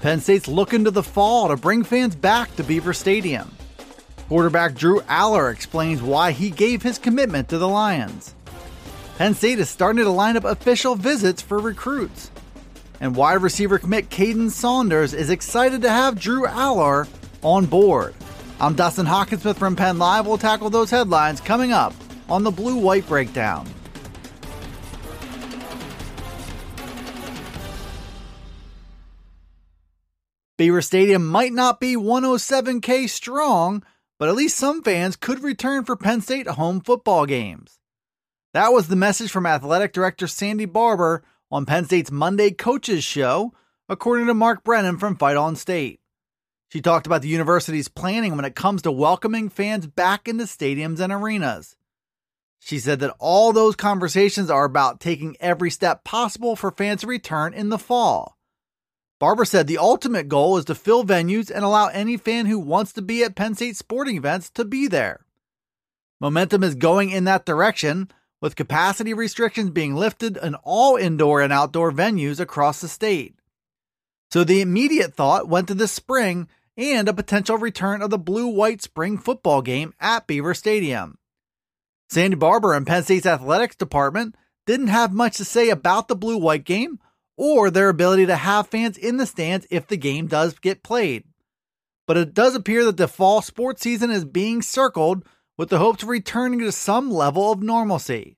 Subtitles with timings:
[0.00, 3.50] Penn State's looking to the fall to bring fans back to Beaver Stadium.
[4.28, 8.34] Quarterback Drew Allar explains why he gave his commitment to the Lions.
[9.18, 12.30] Penn State is starting to line up official visits for recruits.
[13.00, 17.06] And wide receiver commit Kaden Saunders is excited to have Drew Allar
[17.42, 18.14] on board.
[18.58, 20.26] I'm Dustin Hockensmith from Penn Live.
[20.26, 21.92] We'll tackle those headlines coming up
[22.30, 23.68] on the Blue White Breakdown.
[30.60, 33.82] Beaver Stadium might not be 107K strong,
[34.18, 37.78] but at least some fans could return for Penn State home football games.
[38.52, 43.54] That was the message from Athletic Director Sandy Barbour on Penn State's Monday Coaches Show,
[43.88, 46.00] according to Mark Brennan from Fight On State.
[46.68, 51.00] She talked about the university's planning when it comes to welcoming fans back into stadiums
[51.00, 51.74] and arenas.
[52.58, 57.06] She said that all those conversations are about taking every step possible for fans to
[57.06, 58.36] return in the fall.
[59.20, 62.92] Barbour said the ultimate goal is to fill venues and allow any fan who wants
[62.94, 65.26] to be at Penn State sporting events to be there.
[66.20, 68.10] Momentum is going in that direction,
[68.40, 73.36] with capacity restrictions being lifted in all indoor and outdoor venues across the state.
[74.32, 76.48] So the immediate thought went to the spring
[76.78, 81.18] and a potential return of the blue white spring football game at Beaver Stadium.
[82.08, 84.34] Sandy Barbour and Penn State's athletics department
[84.66, 86.98] didn't have much to say about the blue white game
[87.36, 91.24] or their ability to have fans in the stands if the game does get played.
[92.06, 95.24] But it does appear that the fall sports season is being circled
[95.56, 98.36] with the hopes of returning to some level of normalcy.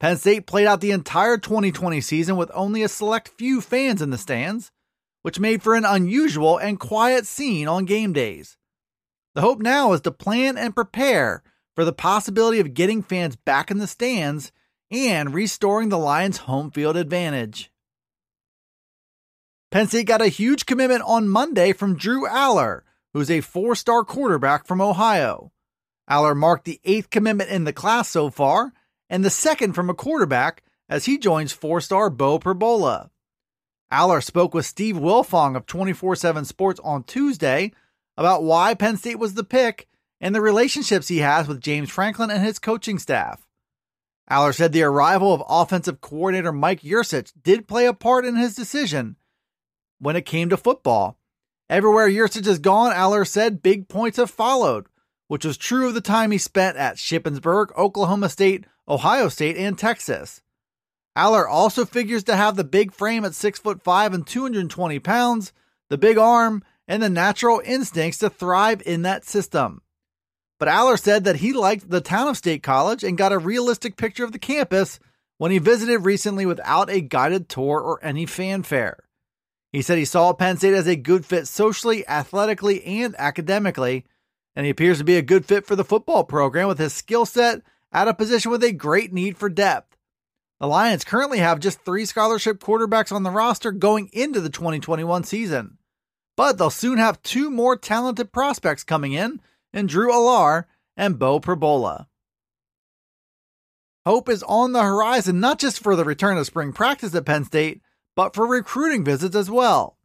[0.00, 4.10] Penn State played out the entire 2020 season with only a select few fans in
[4.10, 4.70] the stands,
[5.22, 8.56] which made for an unusual and quiet scene on game days.
[9.34, 11.42] The hope now is to plan and prepare
[11.74, 14.52] for the possibility of getting fans back in the stands
[14.90, 17.70] and restoring the Lions' home field advantage.
[19.70, 24.02] Penn State got a huge commitment on Monday from Drew Allar, who's a four star
[24.02, 25.52] quarterback from Ohio.
[26.10, 28.72] Allar marked the eighth commitment in the class so far,
[29.10, 33.10] and the second from a quarterback as he joins four star Bo Pribula.
[33.92, 37.72] Allar spoke with Steve Wiltfong of 24 7 Sports on Tuesday
[38.16, 39.86] about why Penn State was the pick
[40.18, 43.46] and the relationships he has with James Franklin and his coaching staff.
[44.30, 48.54] Allar said the arrival of offensive coordinator Mike Yurcich did play a part in his
[48.54, 49.16] decision
[49.98, 51.18] when it came to football.
[51.70, 54.86] Everywhere Yurcich has gone, Allar said big points have followed,
[55.26, 59.78] which was true of the time he spent at Shippensburg, Oklahoma State, Ohio State, and
[59.78, 60.42] Texas.
[61.16, 65.52] Allar also figures to have the big frame at 6 foot 5 and 220 pounds,
[65.90, 69.82] the big arm, and the natural instincts to thrive in that system.
[70.58, 73.96] But Allar said that he liked the town of State College and got a realistic
[73.96, 74.98] picture of the campus
[75.36, 78.98] when he visited recently without a guided tour or any fanfare.
[79.72, 84.06] He said he saw Penn State as a good fit socially, athletically, and academically,
[84.56, 87.26] and he appears to be a good fit for the football program with his skill
[87.26, 87.62] set
[87.92, 89.96] at a position with a great need for depth.
[90.58, 95.22] The Lions currently have just three scholarship quarterbacks on the roster going into the 2021
[95.24, 95.78] season,
[96.36, 99.40] but they'll soon have two more talented prospects coming in
[99.72, 100.64] in Drew Allar
[100.96, 102.06] and Bo Pribula.
[104.04, 107.44] Hope is on the horizon not just for the return of spring practice at Penn
[107.44, 107.82] State,
[108.18, 109.96] but for recruiting visits as well.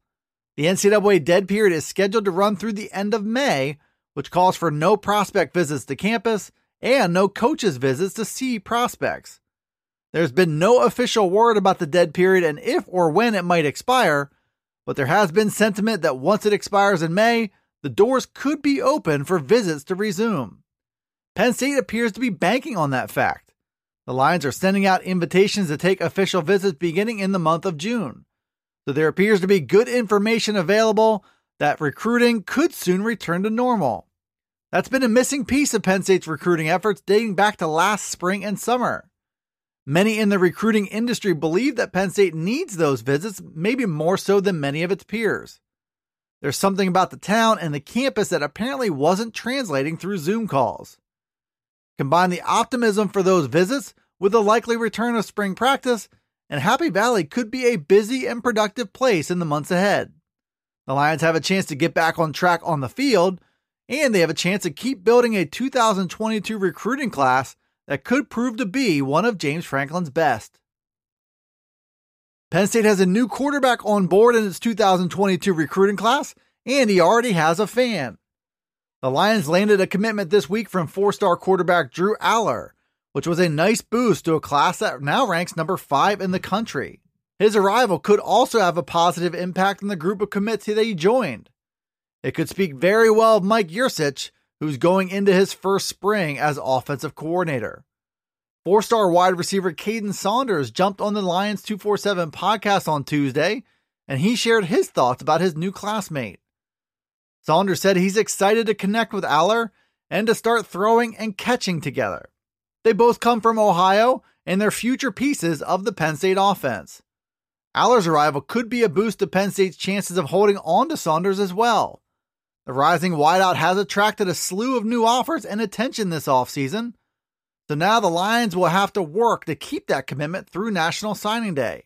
[0.56, 3.80] The NCAA dead period is scheduled to run through the end of May,
[4.14, 9.42] which calls for no prospect visits to campus and no coaches' visits to see prospects.
[10.12, 13.66] There's been no official word about the dead period and if or when it might
[13.66, 14.30] expire,
[14.86, 17.50] but there has been sentiment that once it expires in May,
[17.82, 20.62] the doors could be open for visits to resume.
[21.34, 23.53] Penn State appears to be banking on that fact.
[24.06, 27.78] The Lions are sending out invitations to take official visits beginning in the month of
[27.78, 28.26] June.
[28.86, 31.24] So there appears to be good information available
[31.60, 34.08] that recruiting could soon return to normal.
[34.72, 38.44] That's been a missing piece of Penn State's recruiting efforts dating back to last spring
[38.44, 39.10] and summer.
[39.86, 44.40] Many in the recruiting industry believe that Penn State needs those visits, maybe more so
[44.40, 45.60] than many of its peers.
[46.42, 50.98] There's something about the town and the campus that apparently wasn't translating through Zoom calls.
[51.98, 56.10] Combine the optimism for those visits with the likely return of spring practice,
[56.50, 60.14] and Happy Valley could be a busy and productive place in the months ahead.
[60.88, 63.40] The Lions have a chance to get back on track on the field,
[63.88, 67.56] and they have a chance to keep building a 2022 recruiting class
[67.88, 70.60] that could prove to be one of James Franklin's best.
[72.50, 76.36] Penn State has a new quarterback on board in its 2022 recruiting class,
[76.66, 78.18] and he already has a fan.
[79.04, 82.70] The Lions landed a commitment this week from four star quarterback Drew Allar,
[83.12, 86.40] which was a nice boost to a class that now ranks number five in the
[86.40, 87.02] country.
[87.38, 90.96] His arrival could also have a positive impact on the group of commits that he
[90.96, 91.50] joined.
[92.24, 96.58] It could speak very well of Mike Yurcich, who's going into his first spring as
[96.64, 97.84] offensive coordinator.
[98.64, 103.64] Four star wide receiver Kaden Saunders jumped on the Lions 247 podcast on Tuesday,
[104.08, 106.40] and he shared his thoughts about his new classmate.
[107.46, 109.70] Saunders said he's excited to connect with Allar
[110.10, 112.30] and to start throwing and catching together.
[112.84, 117.02] They both come from Ohio and they're future pieces of the Penn State offense.
[117.76, 121.40] Allar's arrival could be a boost to Penn State's chances of holding on to Saunders
[121.40, 122.02] as well.
[122.66, 126.94] The rising wideout has attracted a slew of new offers and attention this offseason,
[127.68, 131.56] so now the Lions will have to work to keep that commitment through National Signing
[131.56, 131.86] Day.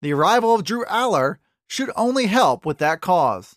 [0.00, 1.36] The arrival of Drew Allar
[1.66, 3.56] should only help with that cause.